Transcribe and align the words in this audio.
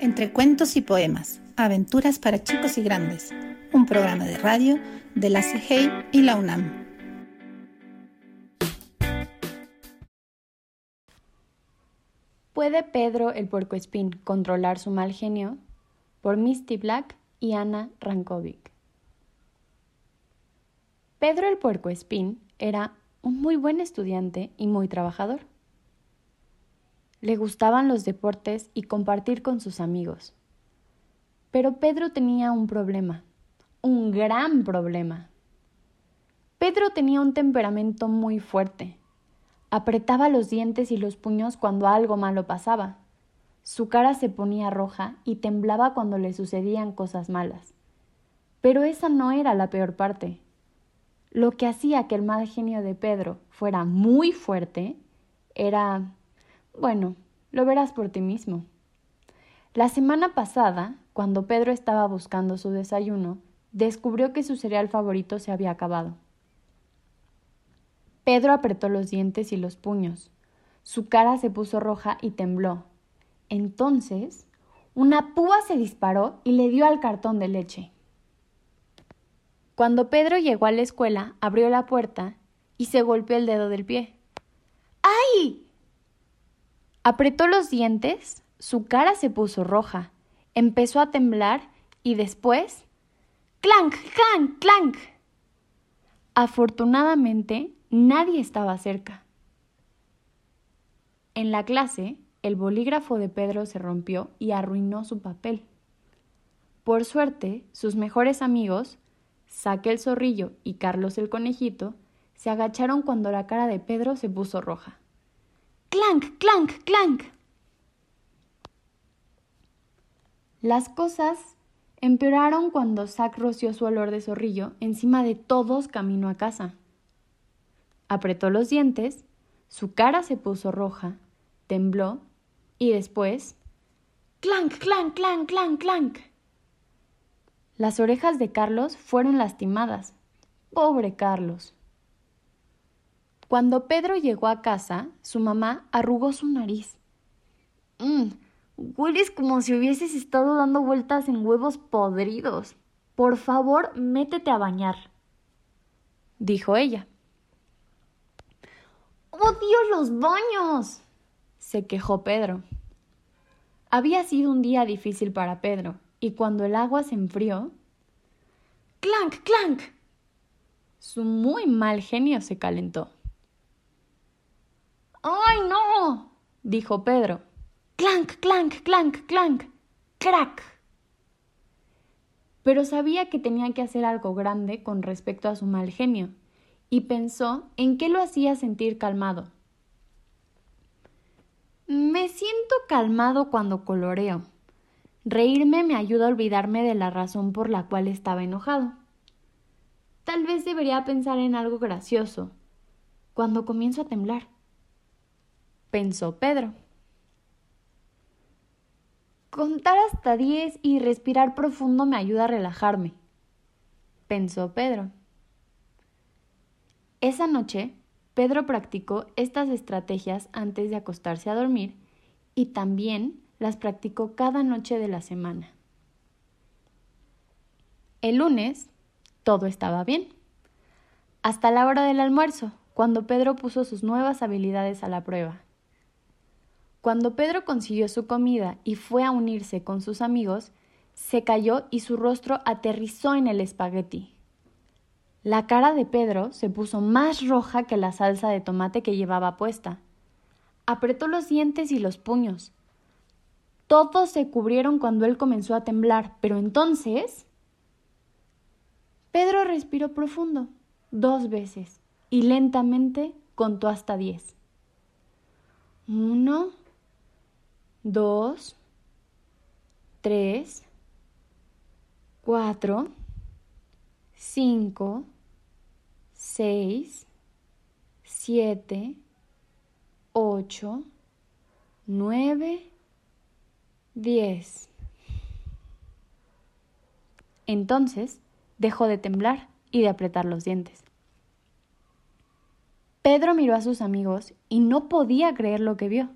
Entre 0.00 0.32
cuentos 0.32 0.76
y 0.76 0.80
poemas, 0.80 1.42
aventuras 1.58 2.18
para 2.18 2.42
chicos 2.42 2.78
y 2.78 2.82
grandes, 2.82 3.34
un 3.74 3.84
programa 3.84 4.24
de 4.24 4.38
radio 4.38 4.78
de 5.14 5.28
la 5.28 5.42
CIGEI 5.42 5.90
y 6.10 6.22
la 6.22 6.36
UNAM. 6.36 6.86
¿Puede 12.54 12.82
Pedro 12.82 13.30
el 13.32 13.46
puercoespín 13.46 14.12
controlar 14.24 14.78
su 14.78 14.90
mal 14.90 15.12
genio? 15.12 15.58
Por 16.22 16.38
Misty 16.38 16.78
Black 16.78 17.16
y 17.38 17.52
Ana 17.52 17.90
Rankovic. 18.00 18.70
Pedro 21.18 21.46
el 21.46 21.58
puercoespín 21.58 22.40
era 22.58 22.94
un 23.20 23.42
muy 23.42 23.56
buen 23.56 23.82
estudiante 23.82 24.50
y 24.56 24.66
muy 24.66 24.88
trabajador. 24.88 25.40
Le 27.20 27.36
gustaban 27.36 27.88
los 27.88 28.04
deportes 28.04 28.70
y 28.72 28.82
compartir 28.82 29.42
con 29.42 29.60
sus 29.60 29.80
amigos. 29.80 30.32
Pero 31.50 31.74
Pedro 31.76 32.12
tenía 32.12 32.52
un 32.52 32.66
problema, 32.66 33.24
un 33.82 34.10
gran 34.10 34.64
problema. 34.64 35.28
Pedro 36.58 36.90
tenía 36.90 37.20
un 37.20 37.34
temperamento 37.34 38.08
muy 38.08 38.38
fuerte. 38.38 38.96
Apretaba 39.70 40.28
los 40.28 40.48
dientes 40.48 40.90
y 40.90 40.96
los 40.96 41.16
puños 41.16 41.56
cuando 41.56 41.88
algo 41.88 42.16
malo 42.16 42.46
pasaba. 42.46 42.98
Su 43.62 43.88
cara 43.88 44.14
se 44.14 44.28
ponía 44.28 44.70
roja 44.70 45.16
y 45.24 45.36
temblaba 45.36 45.94
cuando 45.94 46.18
le 46.18 46.32
sucedían 46.32 46.92
cosas 46.92 47.28
malas. 47.28 47.74
Pero 48.60 48.82
esa 48.82 49.08
no 49.08 49.32
era 49.32 49.54
la 49.54 49.70
peor 49.70 49.96
parte. 49.96 50.40
Lo 51.30 51.52
que 51.52 51.66
hacía 51.66 52.08
que 52.08 52.14
el 52.14 52.22
mal 52.22 52.46
genio 52.48 52.82
de 52.82 52.94
Pedro 52.94 53.38
fuera 53.50 53.84
muy 53.84 54.32
fuerte 54.32 54.96
era... 55.54 56.14
bueno, 56.78 57.16
lo 57.50 57.64
verás 57.64 57.92
por 57.92 58.08
ti 58.08 58.20
mismo. 58.20 58.64
La 59.74 59.88
semana 59.88 60.34
pasada, 60.34 60.96
cuando 61.12 61.46
Pedro 61.46 61.72
estaba 61.72 62.06
buscando 62.06 62.58
su 62.58 62.70
desayuno, 62.70 63.38
descubrió 63.72 64.32
que 64.32 64.42
su 64.42 64.56
cereal 64.56 64.88
favorito 64.88 65.38
se 65.38 65.52
había 65.52 65.70
acabado. 65.70 66.16
Pedro 68.24 68.52
apretó 68.52 68.88
los 68.88 69.10
dientes 69.10 69.52
y 69.52 69.56
los 69.56 69.76
puños. 69.76 70.30
Su 70.82 71.08
cara 71.08 71.38
se 71.38 71.50
puso 71.50 71.80
roja 71.80 72.18
y 72.20 72.32
tembló. 72.32 72.84
Entonces, 73.48 74.46
una 74.94 75.34
púa 75.34 75.56
se 75.66 75.76
disparó 75.76 76.40
y 76.44 76.52
le 76.52 76.68
dio 76.68 76.86
al 76.86 77.00
cartón 77.00 77.38
de 77.38 77.48
leche. 77.48 77.92
Cuando 79.74 80.10
Pedro 80.10 80.36
llegó 80.38 80.66
a 80.66 80.72
la 80.72 80.82
escuela, 80.82 81.36
abrió 81.40 81.70
la 81.70 81.86
puerta 81.86 82.34
y 82.76 82.86
se 82.86 83.02
golpeó 83.02 83.36
el 83.36 83.46
dedo 83.46 83.68
del 83.68 83.84
pie. 83.84 84.14
¡Ay! 85.02 85.69
Apretó 87.02 87.46
los 87.46 87.70
dientes, 87.70 88.42
su 88.58 88.86
cara 88.86 89.14
se 89.14 89.30
puso 89.30 89.64
roja, 89.64 90.12
empezó 90.54 91.00
a 91.00 91.10
temblar 91.10 91.70
y 92.02 92.14
después... 92.14 92.84
¡Clank! 93.60 93.94
¡Clank! 93.94 94.58
¡Clank! 94.58 94.96
Afortunadamente, 96.34 97.74
nadie 97.90 98.40
estaba 98.40 98.76
cerca. 98.78 99.24
En 101.34 101.50
la 101.50 101.64
clase, 101.64 102.16
el 102.42 102.56
bolígrafo 102.56 103.18
de 103.18 103.28
Pedro 103.28 103.66
se 103.66 103.78
rompió 103.78 104.30
y 104.38 104.52
arruinó 104.52 105.04
su 105.04 105.20
papel. 105.20 105.64
Por 106.84 107.04
suerte, 107.04 107.64
sus 107.72 107.96
mejores 107.96 108.40
amigos 108.40 108.98
Saque 109.50 109.90
el 109.90 109.98
zorrillo 109.98 110.52
y 110.62 110.74
Carlos 110.74 111.18
el 111.18 111.28
conejito 111.28 111.94
se 112.34 112.50
agacharon 112.50 113.02
cuando 113.02 113.32
la 113.32 113.48
cara 113.48 113.66
de 113.66 113.80
Pedro 113.80 114.16
se 114.16 114.30
puso 114.30 114.60
roja. 114.60 114.99
¡Clank, 115.90 116.38
clank, 116.38 116.84
clank! 116.84 117.24
Las 120.62 120.88
cosas 120.88 121.56
empeoraron 122.00 122.70
cuando 122.70 123.08
Zack 123.08 123.36
roció 123.36 123.74
su 123.74 123.86
olor 123.86 124.12
de 124.12 124.20
zorrillo 124.20 124.74
encima 124.78 125.24
de 125.24 125.34
todos 125.34 125.88
camino 125.88 126.28
a 126.28 126.36
casa. 126.36 126.76
Apretó 128.06 128.50
los 128.50 128.68
dientes, 128.68 129.24
su 129.66 129.92
cara 129.92 130.22
se 130.22 130.36
puso 130.36 130.70
roja, 130.70 131.18
tembló 131.66 132.20
y 132.78 132.92
después... 132.92 133.56
¡Clank, 134.38 134.78
clank, 134.78 135.14
clank, 135.14 135.48
clank, 135.48 135.80
clank! 135.80 136.18
Las 137.76 137.98
orejas 137.98 138.38
de 138.38 138.52
Carlos 138.52 138.96
fueron 138.96 139.38
lastimadas. 139.38 140.14
Pobre 140.72 141.16
Carlos. 141.16 141.74
Cuando 143.50 143.88
Pedro 143.88 144.14
llegó 144.14 144.46
a 144.46 144.62
casa, 144.62 145.08
su 145.22 145.40
mamá 145.40 145.84
arrugó 145.90 146.32
su 146.32 146.46
nariz. 146.46 146.96
Mmm, 147.98 148.28
hueles 148.76 149.32
como 149.32 149.60
si 149.60 149.74
hubieses 149.74 150.14
estado 150.14 150.54
dando 150.54 150.82
vueltas 150.82 151.28
en 151.28 151.44
huevos 151.44 151.76
podridos. 151.76 152.76
Por 153.16 153.36
favor, 153.36 153.90
métete 153.96 154.52
a 154.52 154.58
bañar, 154.58 154.94
dijo 156.38 156.76
ella. 156.76 157.08
¡Odio 159.30 159.78
los 159.90 160.16
baños! 160.16 161.00
se 161.58 161.88
quejó 161.88 162.22
Pedro. 162.22 162.62
Había 163.90 164.22
sido 164.22 164.52
un 164.52 164.62
día 164.62 164.84
difícil 164.84 165.32
para 165.32 165.60
Pedro 165.60 165.96
y 166.20 166.34
cuando 166.34 166.64
el 166.64 166.76
agua 166.76 167.02
se 167.02 167.16
enfrió, 167.16 167.72
¡clank, 169.00 169.42
clank! 169.42 169.82
Su 171.00 171.24
muy 171.24 171.66
mal 171.66 172.00
genio 172.00 172.40
se 172.42 172.56
calentó. 172.56 173.10
¡Ay, 175.22 175.58
no! 175.68 176.32
dijo 176.62 177.04
Pedro. 177.04 177.40
¡Clank, 177.96 178.40
clank, 178.40 178.82
clank, 178.82 179.26
clank! 179.26 179.64
¡Crack! 180.18 180.62
Pero 182.62 182.84
sabía 182.84 183.28
que 183.30 183.38
tenía 183.38 183.72
que 183.72 183.82
hacer 183.82 184.04
algo 184.04 184.34
grande 184.34 184.82
con 184.82 185.02
respecto 185.02 185.48
a 185.48 185.56
su 185.56 185.66
mal 185.66 185.90
genio, 185.90 186.30
y 186.88 187.02
pensó 187.02 187.68
en 187.76 187.98
qué 187.98 188.08
lo 188.08 188.22
hacía 188.22 188.56
sentir 188.56 188.98
calmado. 188.98 189.50
Me 191.86 192.28
siento 192.28 192.74
calmado 192.88 193.50
cuando 193.50 193.84
coloreo, 193.84 194.42
Reírme 195.24 195.84
me 195.84 195.96
ayuda 195.96 196.26
a 196.26 196.28
olvidarme 196.28 196.82
de 196.82 196.94
la 196.94 197.10
razón 197.10 197.52
por 197.52 197.68
la 197.68 197.86
cual 197.86 198.08
estaba 198.08 198.42
enojado. 198.42 198.94
Tal 200.24 200.46
vez 200.46 200.64
debería 200.64 201.04
pensar 201.04 201.38
en 201.38 201.54
algo 201.54 201.78
gracioso 201.78 202.50
cuando 203.34 203.66
comienzo 203.66 204.02
a 204.02 204.04
temblar, 204.06 204.48
pensó 205.90 206.38
Pedro. 206.38 206.72
Contar 209.50 209.96
hasta 210.10 210.36
diez 210.36 210.78
y 210.82 211.00
respirar 211.00 211.54
profundo 211.54 212.06
me 212.06 212.16
ayuda 212.16 212.44
a 212.44 212.48
relajarme, 212.48 213.12
pensó 214.28 214.72
Pedro. 214.72 215.10
Esa 217.20 217.46
noche, 217.46 217.94
Pedro 218.34 218.64
practicó 218.64 219.26
estas 219.36 219.68
estrategias 219.68 220.48
antes 220.52 220.88
de 220.88 220.96
acostarse 220.96 221.50
a 221.50 221.54
dormir 221.54 221.96
y 222.54 222.66
también 222.66 223.40
las 223.58 223.76
practicó 223.76 224.36
cada 224.36 224.62
noche 224.62 224.98
de 224.98 225.08
la 225.08 225.20
semana. 225.20 225.70
El 228.22 228.36
lunes 228.36 228.88
todo 229.42 229.66
estaba 229.66 230.04
bien. 230.04 230.28
Hasta 231.42 231.70
la 231.70 231.86
hora 231.86 232.04
del 232.04 232.20
almuerzo, 232.20 232.72
cuando 232.94 233.26
Pedro 233.26 233.56
puso 233.56 233.84
sus 233.84 234.02
nuevas 234.02 234.42
habilidades 234.42 235.02
a 235.02 235.08
la 235.08 235.24
prueba. 235.24 235.60
Cuando 237.00 237.34
Pedro 237.34 237.64
consiguió 237.64 238.08
su 238.08 238.26
comida 238.26 238.78
y 238.84 238.94
fue 238.94 239.24
a 239.24 239.30
unirse 239.30 239.82
con 239.82 240.02
sus 240.02 240.20
amigos, 240.20 240.72
se 241.14 241.44
cayó 241.44 241.86
y 241.90 242.00
su 242.00 242.16
rostro 242.16 242.60
aterrizó 242.64 243.34
en 243.34 243.46
el 243.46 243.60
espagueti. 243.60 244.34
La 245.42 245.66
cara 245.66 245.94
de 245.94 246.04
Pedro 246.04 246.52
se 246.52 246.68
puso 246.68 247.00
más 247.00 247.46
roja 247.46 247.84
que 247.84 247.96
la 247.96 248.12
salsa 248.12 248.50
de 248.50 248.60
tomate 248.60 249.02
que 249.02 249.16
llevaba 249.16 249.56
puesta. 249.56 249.98
Apretó 250.84 251.28
los 251.28 251.48
dientes 251.48 251.92
y 251.92 251.98
los 251.98 252.18
puños. 252.18 252.72
Todos 253.86 254.30
se 254.30 254.50
cubrieron 254.50 254.98
cuando 254.98 255.24
él 255.24 255.38
comenzó 255.38 255.74
a 255.74 255.84
temblar, 255.84 256.36
pero 256.40 256.58
entonces... 256.58 257.46
Pedro 259.32 259.64
respiró 259.64 260.12
profundo, 260.12 260.68
dos 261.10 261.48
veces, 261.48 262.00
y 262.28 262.42
lentamente 262.42 263.32
contó 263.54 263.88
hasta 263.88 264.16
diez. 264.16 264.54
Uno, 266.08 266.70
dos, 268.02 268.76
tres, 270.20 270.82
cuatro, 272.42 273.08
cinco, 274.34 275.24
seis, 276.32 277.26
siete, 278.24 279.16
ocho, 280.32 281.02
nueve, 282.06 282.90
Diez. 284.14 284.88
Entonces 287.66 288.40
dejó 288.78 289.06
de 289.06 289.18
temblar 289.18 289.68
y 289.92 290.02
de 290.02 290.08
apretar 290.08 290.44
los 290.44 290.64
dientes. 290.64 291.04
Pedro 293.22 293.54
miró 293.54 293.74
a 293.74 293.80
sus 293.80 294.00
amigos 294.00 294.52
y 294.68 294.80
no 294.80 295.08
podía 295.08 295.54
creer 295.54 295.80
lo 295.80 295.96
que 295.96 296.08
vio. 296.08 296.28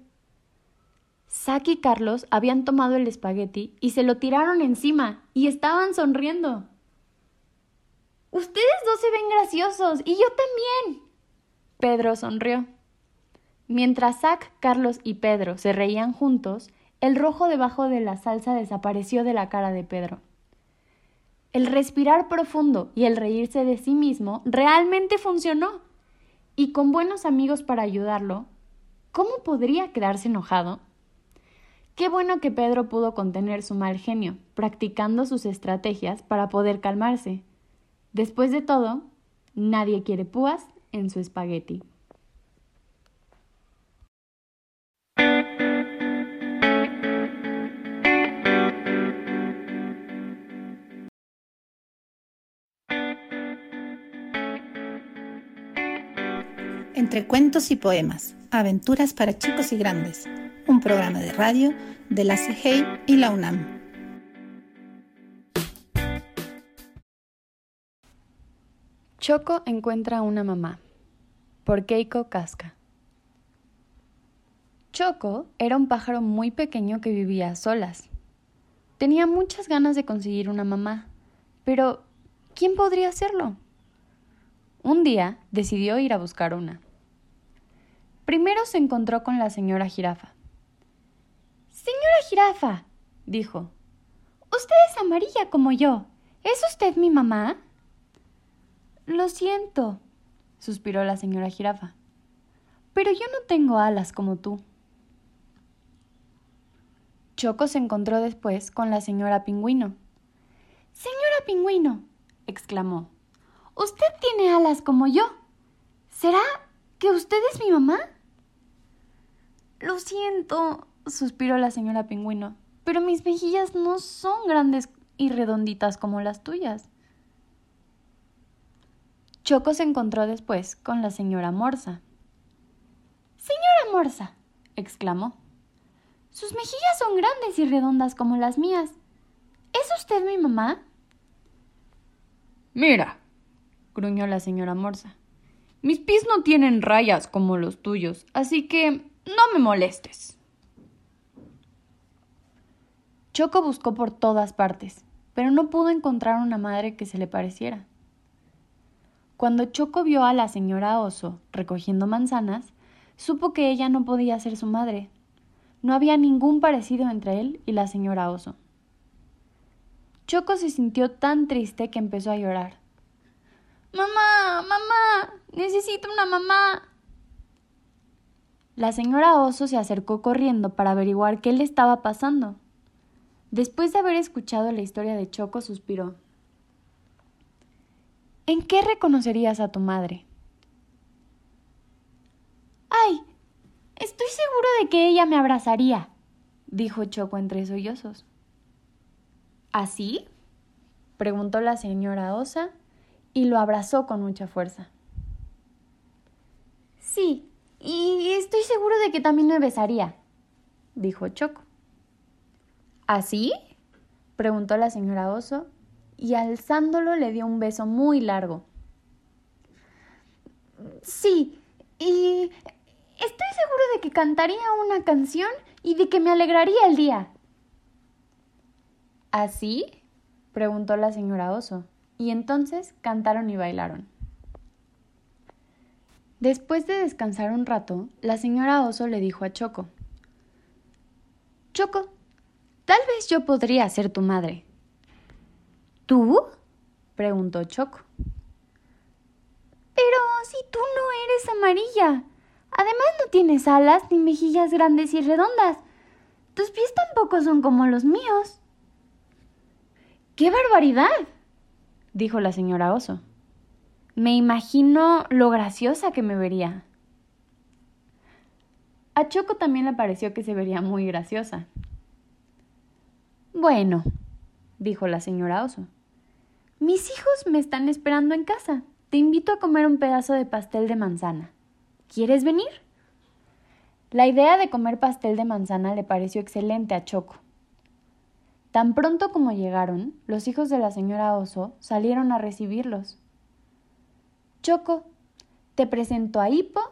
Zack 1.35 1.67
y 1.67 1.77
Carlos 1.79 2.27
habían 2.31 2.65
tomado 2.65 2.95
el 2.95 3.09
espagueti 3.09 3.75
y 3.81 3.91
se 3.91 4.05
lo 4.05 4.19
tiraron 4.19 4.63
encima 4.63 5.25
y 5.35 5.49
estaban 5.49 5.93
sonriendo. 5.93 6.65
Ustedes 8.31 8.77
dos 8.87 9.01
se 9.01 9.11
ven 9.11 9.29
graciosos 9.31 10.01
y 10.05 10.13
yo 10.15 10.27
también. 10.29 11.03
Pedro 11.79 12.15
sonrió. 12.15 12.67
Mientras 13.67 14.21
Zack, 14.21 14.53
Carlos 14.61 15.01
y 15.03 15.15
Pedro 15.15 15.59
se 15.59 15.73
reían 15.73 16.13
juntos, 16.13 16.71
el 17.01 17.17
rojo 17.17 17.49
debajo 17.49 17.89
de 17.89 18.01
la 18.01 18.17
salsa 18.17 18.55
desapareció 18.55 19.25
de 19.25 19.35
la 19.35 19.49
cara 19.49 19.73
de 19.73 19.83
Pedro. 19.83 20.21
El 21.53 21.67
respirar 21.67 22.29
profundo 22.29 22.93
y 22.95 23.07
el 23.07 23.17
reírse 23.17 23.65
de 23.65 23.77
sí 23.77 23.95
mismo 23.95 24.41
realmente 24.45 25.19
funcionó. 25.19 25.81
Y 26.55 26.71
con 26.71 26.93
buenos 26.93 27.25
amigos 27.25 27.65
para 27.65 27.83
ayudarlo, 27.83 28.47
¿cómo 29.11 29.43
podría 29.45 29.93
quedarse 29.93 30.29
enojado? 30.29 30.79
Qué 31.95 32.09
bueno 32.09 32.41
que 32.41 32.51
Pedro 32.51 32.89
pudo 32.89 33.15
contener 33.15 33.63
su 33.63 33.77
mal 33.77 33.99
genio, 33.99 34.37
practicando 34.55 35.27
sus 35.27 35.47
estrategias 35.47 36.23
para 36.23 36.49
poder 36.49 36.81
calmarse. 36.81 37.43
Después 38.13 38.51
de 38.51 38.63
todo, 38.63 39.03
nadie 39.55 40.03
quiere 40.03 40.25
púas 40.25 40.67
en 40.91 41.09
su 41.09 41.21
espagueti. 41.21 41.85
Entre 56.97 57.27
cuentos 57.29 57.71
y 57.71 57.77
poemas, 57.77 58.35
aventuras 58.51 59.15
para 59.15 59.39
chicos 59.39 59.73
y 59.73 59.77
grandes, 59.77 60.27
programa 60.85 61.19
de 61.21 61.33
radio 61.33 61.73
de 62.11 62.25
la 62.25 62.37
CIGEI 62.37 62.85
y 63.07 63.17
la 63.17 63.31
UNAM. 63.31 63.81
Choco 69.19 69.63
encuentra 69.65 70.21
una 70.21 70.45
mamá, 70.45 70.81
por 71.65 71.87
Keiko 71.87 72.29
Casca. 72.29 72.75
Choco 74.93 75.47
era 75.59 75.79
un 75.79 75.89
pájaro 75.89 76.21
muy 76.21 76.51
pequeño 76.51 77.01
que 77.01 77.13
vivía 77.13 77.49
a 77.49 77.57
solas. 77.57 78.11
Tenía 78.99 79.27
muchas 79.27 79.69
ganas 79.69 79.97
de 79.97 80.05
conseguir 80.05 80.51
una 80.51 80.65
mamá, 80.65 81.07
pero 81.65 82.03
¿quién 82.55 82.77
podría 82.77 83.09
hacerlo? 83.09 83.57
Un 84.83 85.03
día 85.03 85.39
decidió 85.51 85.99
ir 85.99 86.13
a 86.13 86.19
buscar 86.19 86.53
una. 86.53 86.83
Primero 88.27 88.67
se 88.67 88.77
encontró 88.77 89.23
con 89.23 89.39
la 89.39 89.49
señora 89.49 89.89
jirafa. 89.89 90.34
Señora 91.85 92.29
jirafa, 92.31 92.85
dijo, 93.27 93.71
usted 94.51 94.75
es 94.91 94.97
amarilla 94.97 95.51
como 95.51 95.71
yo. 95.71 96.07
¿Es 96.43 96.63
usted 96.67 96.97
mi 96.97 97.11
mamá? 97.11 97.59
Lo 99.05 99.29
siento, 99.29 100.01
suspiró 100.59 101.05
la 101.05 101.19
señora 101.19 101.51
jirafa, 101.51 101.95
pero 102.95 103.13
yo 103.13 103.27
no 103.33 103.47
tengo 103.47 103.77
alas 103.77 104.15
como 104.15 104.37
tú. 104.37 104.63
Choco 107.37 107.67
se 107.67 107.77
encontró 107.77 108.23
después 108.23 108.71
con 108.71 108.89
la 108.89 109.03
señora 109.03 109.45
pingüino. 109.45 109.95
Señora 110.95 111.45
pingüino, 111.45 112.03
exclamó, 112.47 113.11
Usted 113.75 114.07
tiene 114.23 114.55
alas 114.55 114.81
como 114.81 115.07
yo. 115.07 115.25
¿Será 116.09 116.41
que 116.99 117.11
usted 117.11 117.37
es 117.53 117.61
mi 117.61 117.71
mamá? 117.71 117.99
Lo 119.81 119.99
siento, 119.99 120.87
suspiró 121.07 121.59
la 121.59 121.71
señora 121.71 122.07
pingüino, 122.07 122.57
pero 122.85 123.01
mis 123.01 123.25
mejillas 123.25 123.75
no 123.75 123.99
son 123.99 124.47
grandes 124.47 124.89
y 125.17 125.31
redonditas 125.31 125.97
como 125.97 126.21
las 126.21 126.43
tuyas. 126.43 126.91
Choco 129.43 129.75
se 129.75 129.83
encontró 129.83 130.27
después 130.27 130.77
con 130.77 131.03
la 131.03 131.11
señora 131.11 131.51
Morsa. 131.51 132.01
Señora 133.37 133.93
Morsa, 133.93 134.35
exclamó, 134.77 135.37
sus 136.31 136.53
mejillas 136.53 136.99
son 136.99 137.17
grandes 137.17 137.59
y 137.59 137.65
redondas 137.65 138.15
como 138.15 138.37
las 138.37 138.59
mías. 138.59 138.91
¿Es 139.73 140.01
usted 140.01 140.25
mi 140.25 140.37
mamá? 140.37 140.83
Mira, 142.73 143.19
gruñó 143.95 144.27
la 144.27 144.41
señora 144.41 144.75
Morsa. 144.75 145.15
Mis 145.81 146.01
pies 146.01 146.27
no 146.27 146.43
tienen 146.43 146.83
rayas 146.83 147.29
como 147.29 147.57
los 147.57 147.83
tuyos, 147.83 148.27
así 148.33 148.67
que 148.67 148.91
no 148.91 149.53
me 149.53 149.61
molestes. 149.61 150.39
Choco 153.35 153.63
buscó 153.63 153.95
por 153.95 154.13
todas 154.13 154.53
partes, 154.53 155.05
pero 155.35 155.51
no 155.51 155.69
pudo 155.69 155.89
encontrar 155.89 156.41
una 156.41 156.57
madre 156.57 156.95
que 156.95 157.05
se 157.05 157.19
le 157.19 157.27
pareciera. 157.27 157.85
Cuando 159.37 159.65
Choco 159.65 160.05
vio 160.05 160.23
a 160.23 160.33
la 160.33 160.47
señora 160.47 161.01
Oso 161.01 161.41
recogiendo 161.51 162.07
manzanas, 162.07 162.73
supo 163.17 163.53
que 163.53 163.73
ella 163.73 163.89
no 163.89 164.05
podía 164.05 164.39
ser 164.39 164.57
su 164.57 164.67
madre. 164.67 165.11
No 165.83 165.95
había 165.95 166.17
ningún 166.17 166.61
parecido 166.61 167.11
entre 167.11 167.41
él 167.41 167.61
y 167.67 167.73
la 167.73 167.89
señora 167.89 168.31
Oso. 168.31 168.55
Choco 170.29 170.57
se 170.57 170.71
sintió 170.71 171.11
tan 171.11 171.49
triste 171.49 171.91
que 171.91 171.99
empezó 171.99 172.31
a 172.31 172.37
llorar. 172.37 172.79
Mamá, 173.93 174.63
mamá, 174.63 175.35
necesito 175.53 176.09
una 176.13 176.25
mamá. 176.25 176.83
La 178.77 178.93
señora 178.93 179.41
Oso 179.41 179.67
se 179.67 179.77
acercó 179.77 180.23
corriendo 180.23 180.77
para 180.77 180.93
averiguar 180.93 181.41
qué 181.41 181.53
le 181.53 181.65
estaba 181.65 182.01
pasando. 182.01 182.55
Después 183.55 183.93
de 183.93 184.01
haber 184.01 184.17
escuchado 184.17 184.73
la 184.73 184.81
historia 184.81 185.15
de 185.15 185.31
Choco, 185.31 185.61
suspiró. 185.61 186.17
¿En 188.47 188.63
qué 188.63 188.83
reconocerías 188.83 189.61
a 189.61 189.69
tu 189.69 189.79
madre? 189.79 190.25
¡Ay! 192.91 193.21
Estoy 193.95 194.27
seguro 194.27 194.69
de 194.81 194.89
que 194.89 195.09
ella 195.09 195.25
me 195.25 195.37
abrazaría, 195.37 196.09
dijo 196.67 197.05
Choco 197.05 197.39
entre 197.39 197.65
sollozos. 197.65 198.25
¿Así? 199.71 200.27
preguntó 201.17 201.61
la 201.61 201.77
señora 201.77 202.35
Osa 202.35 202.71
y 203.35 203.45
lo 203.45 203.61
abrazó 203.61 204.09
con 204.09 204.21
mucha 204.21 204.49
fuerza. 204.49 204.89
Sí, 206.99 207.49
y 207.79 208.31
estoy 208.31 208.65
seguro 208.65 208.99
de 208.99 209.13
que 209.13 209.21
también 209.21 209.47
me 209.47 209.61
besaría, 209.61 210.17
dijo 210.97 211.29
Choco. 211.29 211.64
¿Así? 213.07 213.53
preguntó 214.37 214.77
la 214.77 214.91
señora 214.91 215.33
Oso 215.33 215.67
y 216.17 216.35
alzándolo 216.35 217.17
le 217.17 217.33
dio 217.33 217.47
un 217.47 217.61
beso 217.61 217.87
muy 217.87 218.21
largo. 218.21 218.65
Sí, 221.03 221.59
y 221.99 222.51
estoy 223.15 223.49
seguro 223.55 223.85
de 223.95 224.01
que 224.01 224.11
cantaría 224.11 224.57
una 224.87 225.05
canción 225.05 225.51
y 225.83 225.95
de 225.95 226.09
que 226.09 226.21
me 226.21 226.31
alegraría 226.31 226.87
el 226.89 226.97
día. 226.97 227.29
¿Así? 229.31 229.87
preguntó 230.53 230.97
la 230.97 231.13
señora 231.13 231.53
Oso 231.53 231.85
y 232.19 232.31
entonces 232.31 232.95
cantaron 233.01 233.51
y 233.51 233.57
bailaron. 233.57 234.07
Después 236.41 236.87
de 236.87 236.95
descansar 236.95 237.53
un 237.53 237.67
rato, 237.67 238.09
la 238.21 238.37
señora 238.37 238.83
Oso 238.83 239.07
le 239.09 239.21
dijo 239.21 239.45
a 239.45 239.53
Choco, 239.53 239.89
Choco, 241.73 242.09
tal 242.85 243.01
vez 243.07 243.29
yo 243.29 243.45
podría 243.45 243.89
ser 243.89 244.11
tu 244.11 244.21
madre. 244.21 244.65
¿Tú? 246.07 246.47
preguntó 247.17 247.65
Choco. 247.65 248.01
Pero 249.95 250.19
si 250.45 250.57
tú 250.71 250.79
no 250.79 251.03
eres 251.25 251.49
amarilla. 251.57 252.25
Además 252.77 253.07
no 253.21 253.31
tienes 253.31 253.69
alas 253.69 254.03
ni 254.11 254.19
mejillas 254.19 254.73
grandes 254.73 255.15
y 255.15 255.21
redondas. 255.21 255.79
Tus 256.55 256.71
pies 256.71 256.93
tampoco 256.95 257.41
son 257.43 257.63
como 257.63 257.87
los 257.87 258.05
míos. 258.05 258.61
¡Qué 260.37 260.51
barbaridad! 260.51 261.09
dijo 262.13 262.41
la 262.41 262.53
señora 262.53 262.93
oso. 262.93 263.21
Me 264.17 264.35
imagino 264.35 265.25
lo 265.31 265.51
graciosa 265.51 266.13
que 266.13 266.23
me 266.23 266.37
vería. 266.37 266.85
A 269.15 269.29
Choco 269.29 269.55
también 269.57 269.85
le 269.85 269.93
pareció 269.93 270.35
que 270.35 270.43
se 270.43 270.55
vería 270.55 270.81
muy 270.81 271.07
graciosa. 271.07 271.67
Bueno, 273.65 274.05
dijo 274.79 275.07
la 275.07 275.21
señora 275.21 275.65
oso. 275.65 275.87
Mis 276.81 277.11
hijos 277.11 277.47
me 277.51 277.59
están 277.59 277.89
esperando 277.89 278.35
en 278.35 278.45
casa. 278.45 278.83
Te 279.09 279.17
invito 279.17 279.53
a 279.53 279.59
comer 279.59 279.87
un 279.87 279.97
pedazo 279.97 280.35
de 280.35 280.45
pastel 280.45 280.87
de 280.87 280.97
manzana. 280.97 281.51
¿Quieres 282.07 282.45
venir? 282.45 282.69
La 284.11 284.27
idea 284.27 284.59
de 284.59 284.69
comer 284.69 285.01
pastel 285.01 285.37
de 285.37 285.47
manzana 285.47 285.95
le 285.95 286.05
pareció 286.05 286.43
excelente 286.43 286.95
a 286.95 287.07
Choco. 287.07 287.37
Tan 288.71 288.95
pronto 288.95 289.33
como 289.33 289.51
llegaron, 289.51 290.13
los 290.27 290.47
hijos 290.47 290.69
de 290.69 290.77
la 290.77 290.91
señora 290.91 291.35
Oso 291.35 291.75
salieron 291.79 292.33
a 292.33 292.39
recibirlos. 292.39 293.19
Choco, 294.61 295.05
te 295.75 295.87
presento 295.87 296.39
a 296.39 296.51
Hipo, 296.51 296.83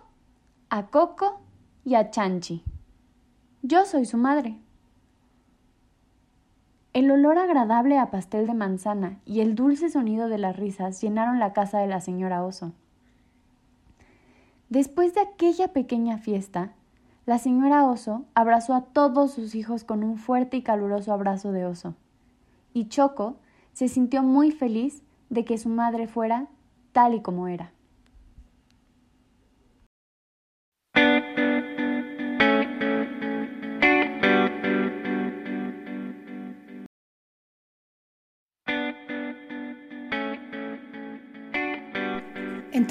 a 0.70 0.86
Coco 0.86 1.42
y 1.84 1.96
a 1.96 2.08
Chanchi. 2.10 2.64
Yo 3.60 3.84
soy 3.84 4.06
su 4.06 4.16
madre. 4.16 4.61
El 6.92 7.10
olor 7.10 7.38
agradable 7.38 7.98
a 7.98 8.10
pastel 8.10 8.46
de 8.46 8.52
manzana 8.52 9.18
y 9.24 9.40
el 9.40 9.54
dulce 9.54 9.88
sonido 9.88 10.28
de 10.28 10.36
las 10.36 10.56
risas 10.56 11.00
llenaron 11.00 11.38
la 11.38 11.54
casa 11.54 11.78
de 11.78 11.86
la 11.86 12.02
señora 12.02 12.44
Oso. 12.44 12.72
Después 14.68 15.14
de 15.14 15.22
aquella 15.22 15.68
pequeña 15.68 16.18
fiesta, 16.18 16.72
la 17.24 17.38
señora 17.38 17.86
Oso 17.86 18.26
abrazó 18.34 18.74
a 18.74 18.82
todos 18.82 19.32
sus 19.32 19.54
hijos 19.54 19.84
con 19.84 20.04
un 20.04 20.18
fuerte 20.18 20.58
y 20.58 20.62
caluroso 20.62 21.14
abrazo 21.14 21.50
de 21.52 21.64
oso. 21.64 21.94
Y 22.74 22.88
Choco 22.88 23.36
se 23.72 23.88
sintió 23.88 24.22
muy 24.22 24.50
feliz 24.50 25.02
de 25.30 25.46
que 25.46 25.56
su 25.56 25.70
madre 25.70 26.08
fuera 26.08 26.48
tal 26.92 27.14
y 27.14 27.22
como 27.22 27.48
era. 27.48 27.72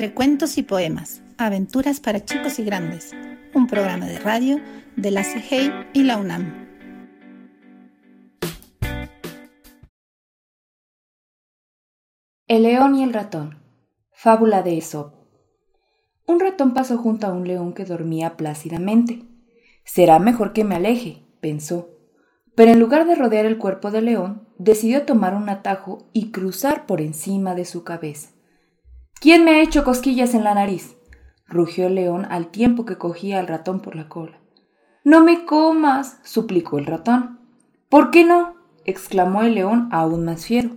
Entre 0.01 0.15
cuentos 0.15 0.57
y 0.57 0.63
poemas, 0.63 1.21
aventuras 1.37 1.99
para 1.99 2.25
chicos 2.25 2.57
y 2.57 2.63
grandes, 2.63 3.11
un 3.53 3.67
programa 3.67 4.07
de 4.07 4.17
radio 4.17 4.59
de 4.95 5.11
la 5.11 5.23
CIGEI 5.23 5.71
y 5.93 6.01
la 6.01 6.17
UNAM. 6.17 6.67
El 12.47 12.63
león 12.63 12.95
y 12.95 13.03
el 13.03 13.13
ratón. 13.13 13.59
Fábula 14.11 14.63
de 14.63 14.71
Aesop. 14.71 15.13
Un 16.25 16.39
ratón 16.39 16.73
pasó 16.73 16.97
junto 16.97 17.27
a 17.27 17.33
un 17.33 17.47
león 17.47 17.73
que 17.73 17.85
dormía 17.85 18.37
plácidamente. 18.37 19.21
Será 19.83 20.17
mejor 20.17 20.51
que 20.51 20.63
me 20.63 20.77
aleje, 20.77 21.27
pensó. 21.41 21.91
Pero 22.55 22.71
en 22.71 22.79
lugar 22.79 23.05
de 23.05 23.13
rodear 23.13 23.45
el 23.45 23.59
cuerpo 23.59 23.91
del 23.91 24.05
león, 24.05 24.47
decidió 24.57 25.05
tomar 25.05 25.35
un 25.35 25.47
atajo 25.47 26.09
y 26.11 26.31
cruzar 26.31 26.87
por 26.87 27.01
encima 27.01 27.53
de 27.53 27.65
su 27.65 27.83
cabeza. 27.83 28.31
¿Quién 29.21 29.45
me 29.45 29.51
ha 29.51 29.61
hecho 29.61 29.83
cosquillas 29.83 30.33
en 30.33 30.43
la 30.43 30.55
nariz? 30.55 30.97
rugió 31.45 31.85
el 31.85 31.93
león 31.93 32.25
al 32.31 32.47
tiempo 32.49 32.85
que 32.85 32.97
cogía 32.97 33.37
al 33.37 33.45
ratón 33.45 33.79
por 33.79 33.95
la 33.95 34.09
cola. 34.09 34.41
No 35.03 35.23
me 35.23 35.45
comas, 35.45 36.17
suplicó 36.23 36.79
el 36.79 36.87
ratón. 36.87 37.39
¿Por 37.87 38.09
qué 38.09 38.25
no? 38.25 38.55
exclamó 38.83 39.43
el 39.43 39.53
león 39.53 39.89
aún 39.91 40.25
más 40.25 40.47
fiero. 40.47 40.71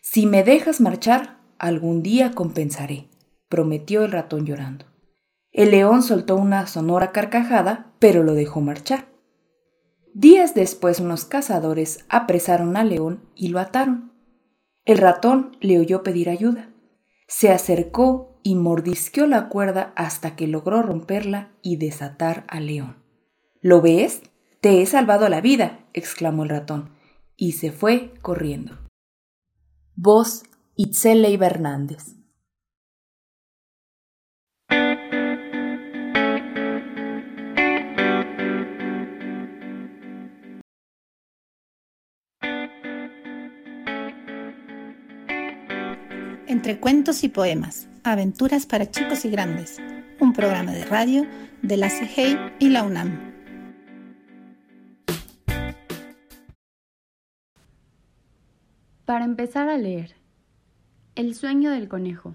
Si 0.00 0.24
me 0.24 0.44
dejas 0.44 0.80
marchar, 0.80 1.40
algún 1.58 2.02
día 2.02 2.30
compensaré, 2.30 3.10
prometió 3.50 4.02
el 4.02 4.12
ratón 4.12 4.46
llorando. 4.46 4.86
El 5.52 5.72
león 5.72 6.02
soltó 6.02 6.36
una 6.36 6.66
sonora 6.68 7.12
carcajada, 7.12 7.92
pero 7.98 8.22
lo 8.22 8.32
dejó 8.32 8.62
marchar. 8.62 9.08
Días 10.14 10.54
después 10.54 11.00
unos 11.00 11.26
cazadores 11.26 12.06
apresaron 12.08 12.78
al 12.78 12.88
león 12.88 13.28
y 13.34 13.48
lo 13.48 13.58
ataron. 13.58 14.10
El 14.86 14.96
ratón 14.96 15.54
le 15.60 15.78
oyó 15.78 16.02
pedir 16.02 16.30
ayuda 16.30 16.70
se 17.28 17.50
acercó 17.50 18.40
y 18.42 18.54
mordisqueó 18.54 19.26
la 19.26 19.48
cuerda 19.48 19.92
hasta 19.94 20.34
que 20.34 20.48
logró 20.48 20.82
romperla 20.82 21.50
y 21.62 21.76
desatar 21.76 22.44
al 22.48 22.66
león. 22.66 22.96
¿Lo 23.60 23.82
ves? 23.82 24.22
Te 24.60 24.80
he 24.80 24.86
salvado 24.86 25.28
la 25.28 25.40
vida, 25.40 25.84
exclamó 25.92 26.42
el 26.44 26.48
ratón, 26.48 26.90
y 27.36 27.52
se 27.52 27.70
fue 27.70 28.14
corriendo. 28.22 28.78
Voz 29.94 30.44
Itzeley 30.74 31.34
Hernández. 31.34 32.17
Cuentos 46.76 47.24
y 47.24 47.30
poemas, 47.30 47.88
aventuras 48.04 48.66
para 48.66 48.90
chicos 48.90 49.24
y 49.24 49.30
grandes, 49.30 49.78
un 50.20 50.34
programa 50.34 50.72
de 50.72 50.84
radio 50.84 51.26
de 51.62 51.78
la 51.78 51.88
CIGEI 51.88 52.36
y 52.58 52.68
la 52.68 52.84
UNAM. 52.84 53.32
Para 59.06 59.24
empezar 59.24 59.70
a 59.70 59.78
leer, 59.78 60.14
El 61.14 61.34
sueño 61.34 61.70
del 61.70 61.88
conejo, 61.88 62.34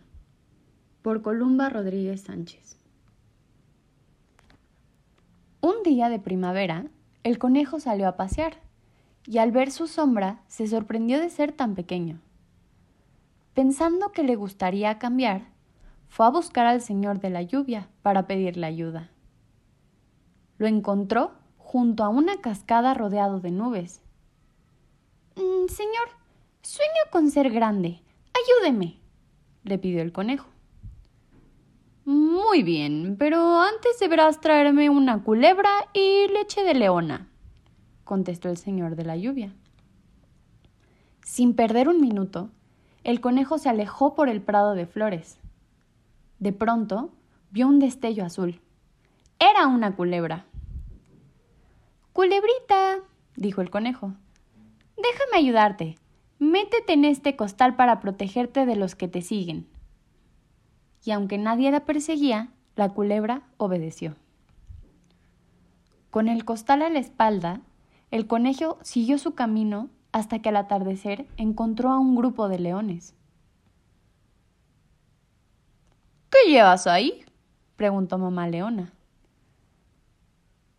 por 1.03 1.21
Columba 1.21 1.69
Rodríguez 1.69 2.21
Sánchez. 2.21 2.77
Un 5.61 5.83
día 5.85 6.09
de 6.09 6.17
primavera, 6.17 6.87
el 7.23 7.37
conejo 7.37 7.79
salió 7.79 8.07
a 8.07 8.17
pasear 8.17 8.55
y 9.27 9.37
al 9.37 9.51
ver 9.51 9.71
su 9.71 9.87
sombra 9.87 10.41
se 10.47 10.65
sorprendió 10.65 11.19
de 11.19 11.29
ser 11.29 11.51
tan 11.51 11.75
pequeño. 11.75 12.19
Pensando 13.53 14.11
que 14.11 14.23
le 14.23 14.35
gustaría 14.35 14.97
cambiar, 14.97 15.43
fue 16.07 16.25
a 16.25 16.29
buscar 16.29 16.65
al 16.65 16.81
Señor 16.81 17.19
de 17.19 17.29
la 17.29 17.43
lluvia 17.43 17.87
para 18.01 18.25
pedirle 18.25 18.65
ayuda. 18.65 19.11
Lo 20.57 20.67
encontró 20.67 21.33
junto 21.57 22.03
a 22.03 22.09
una 22.09 22.37
cascada 22.41 22.93
rodeado 22.93 23.39
de 23.39 23.51
nubes. 23.51 24.01
Mm, 25.35 25.67
señor, 25.67 26.09
sueño 26.61 26.91
con 27.11 27.29
ser 27.29 27.51
grande. 27.51 28.01
Ayúdeme, 28.33 28.97
le 29.63 29.77
pidió 29.77 30.01
el 30.01 30.11
conejo. 30.11 30.47
Muy 32.05 32.63
bien, 32.63 33.15
pero 33.17 33.61
antes 33.61 33.99
deberás 33.99 34.41
traerme 34.41 34.89
una 34.89 35.23
culebra 35.23 35.69
y 35.93 36.27
leche 36.27 36.63
de 36.63 36.73
leona, 36.73 37.29
contestó 38.03 38.49
el 38.49 38.57
señor 38.57 38.95
de 38.95 39.05
la 39.05 39.15
lluvia. 39.15 39.53
Sin 41.23 41.55
perder 41.55 41.87
un 41.87 42.01
minuto, 42.01 42.49
el 43.03 43.19
conejo 43.19 43.57
se 43.57 43.69
alejó 43.69 44.15
por 44.15 44.29
el 44.29 44.41
prado 44.41 44.75
de 44.75 44.85
flores. 44.85 45.39
De 46.39 46.53
pronto 46.53 47.11
vio 47.51 47.67
un 47.67 47.79
destello 47.79 48.25
azul. 48.25 48.61
Era 49.39 49.67
una 49.67 49.95
culebra. 49.95 50.45
Culebrita, 52.13 52.99
dijo 53.35 53.61
el 53.61 53.69
conejo. 53.69 54.13
Déjame 54.95 55.37
ayudarte. 55.37 55.97
Métete 56.39 56.93
en 56.93 57.05
este 57.05 57.35
costal 57.35 57.75
para 57.75 57.99
protegerte 57.99 58.65
de 58.65 58.75
los 58.75 58.95
que 58.95 59.07
te 59.07 59.21
siguen. 59.21 59.67
Y 61.03 61.11
aunque 61.11 61.37
nadie 61.37 61.71
la 61.71 61.85
perseguía, 61.85 62.49
la 62.75 62.89
culebra 62.89 63.43
obedeció. 63.57 64.15
Con 66.09 66.27
el 66.27 66.45
costal 66.45 66.81
a 66.81 66.89
la 66.89 66.99
espalda, 66.99 67.61
el 68.11 68.27
conejo 68.27 68.77
siguió 68.83 69.17
su 69.17 69.33
camino 69.33 69.89
hasta 70.13 70.39
que 70.39 70.49
al 70.49 70.55
atardecer 70.55 71.27
encontró 71.35 71.91
a 71.91 71.99
un 71.99 72.15
grupo 72.15 72.47
de 72.47 72.59
leones. 72.59 73.15
¿Qué 76.29 76.51
llevas 76.51 76.87
ahí? 76.87 77.25
preguntó 77.75 78.17
mamá 78.17 78.47
leona. 78.47 78.93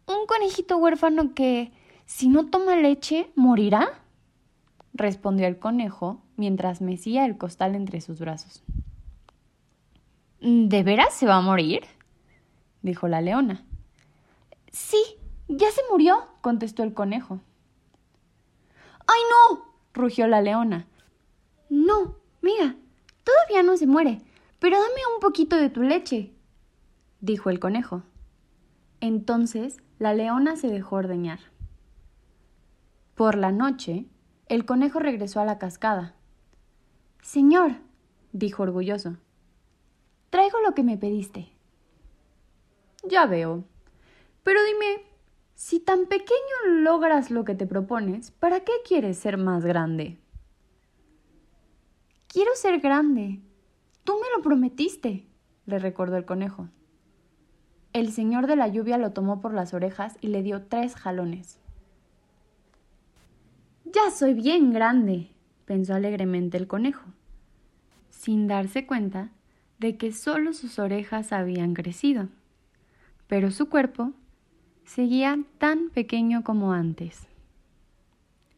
Un 0.07 0.26
conejito 0.26 0.79
huérfano 0.79 1.35
que, 1.35 1.73
si 2.07 2.29
no 2.29 2.47
toma 2.47 2.76
leche, 2.76 3.31
morirá, 3.35 4.00
respondió 4.93 5.47
el 5.49 5.59
conejo 5.59 6.23
mientras 6.37 6.81
mecía 6.81 7.26
el 7.26 7.37
costal 7.37 7.75
entre 7.75 8.00
sus 8.00 8.21
brazos. 8.21 8.62
¿De 10.41 10.83
veras 10.83 11.12
se 11.14 11.26
va 11.26 11.37
a 11.37 11.41
morir? 11.41 11.83
dijo 12.83 13.09
la 13.09 13.21
leona. 13.21 13.64
Sí, 14.71 15.03
ya 15.49 15.71
se 15.71 15.81
murió, 15.91 16.29
contestó 16.41 16.83
el 16.85 16.95
conejo. 16.95 17.41
¡Ay, 19.07 19.21
no! 19.31 19.75
rugió 19.95 20.27
la 20.27 20.43
leona. 20.43 20.87
No, 21.71 22.17
mira, 22.43 22.77
todavía 23.23 23.63
no 23.63 23.77
se 23.77 23.87
muere, 23.87 24.21
pero 24.59 24.77
dame 24.77 25.01
un 25.15 25.21
poquito 25.21 25.57
de 25.57 25.71
tu 25.71 25.83
leche, 25.83 26.33
dijo 27.21 27.49
el 27.49 27.61
conejo. 27.61 28.03
Entonces 29.01 29.79
la 29.99 30.13
leona 30.13 30.57
se 30.57 30.69
dejó 30.69 30.97
ordeñar. 30.97 31.41
Por 33.15 33.37
la 33.37 33.53
noche, 33.53 34.07
el 34.49 34.67
conejo 34.67 34.99
regresó 34.99 35.41
a 35.41 35.45
la 35.45 35.59
cascada. 35.59 36.17
Señor, 37.23 37.77
dijo 38.33 38.65
orgulloso, 38.65 39.17
traigo 40.31 40.59
lo 40.61 40.75
que 40.75 40.83
me 40.83 40.99
pediste. 40.99 41.51
Ya 43.05 43.27
veo. 43.27 43.65
Pero 44.43 44.61
dime, 44.65 45.05
si 45.55 45.81
tan 45.81 46.07
pequeño 46.07 46.81
logras 46.81 47.31
lo 47.31 47.45
que 47.45 47.55
te 47.55 47.67
propones, 47.67 48.31
¿para 48.33 48.61
qué 48.61 48.73
quieres 48.87 49.19
ser 49.19 49.39
más 49.39 49.65
grande? 49.65 50.19
Quiero 52.27 52.51
ser 52.57 52.81
grande. 52.81 53.41
Tú 54.03 54.15
me 54.15 54.37
lo 54.37 54.43
prometiste, 54.43 55.27
le 55.67 55.79
recordó 55.79 56.17
el 56.17 56.25
conejo. 56.25 56.69
El 57.93 58.11
señor 58.11 58.49
de 58.49 58.57
la 58.57 58.67
lluvia 58.67 58.99
lo 58.99 59.13
tomó 59.13 59.41
por 59.41 59.55
las 59.55 59.73
orejas 59.73 60.19
y 60.21 60.29
le 60.29 60.43
dio 60.43 60.63
tres 60.63 60.97
jalones. 60.97 61.61
Ya 63.85 64.11
soy 64.11 64.35
bien 64.35 64.73
grande, 64.73 65.31
pensó 65.65 65.95
alegremente 65.95 66.57
el 66.57 66.67
conejo, 66.67 67.05
sin 68.11 68.49
darse 68.49 68.85
cuenta 68.85 69.31
de 69.79 69.97
que 69.97 70.11
solo 70.11 70.53
sus 70.53 70.81
orejas 70.81 71.33
habían 71.33 71.75
crecido, 71.75 72.29
pero 73.29 73.53
su 73.53 73.69
cuerpo 73.69 74.13
seguía 74.85 75.38
tan 75.59 75.91
pequeño 75.91 76.43
como 76.45 76.73
antes. 76.73 77.26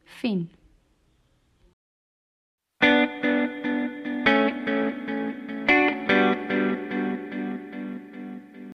Fin. 0.04 0.50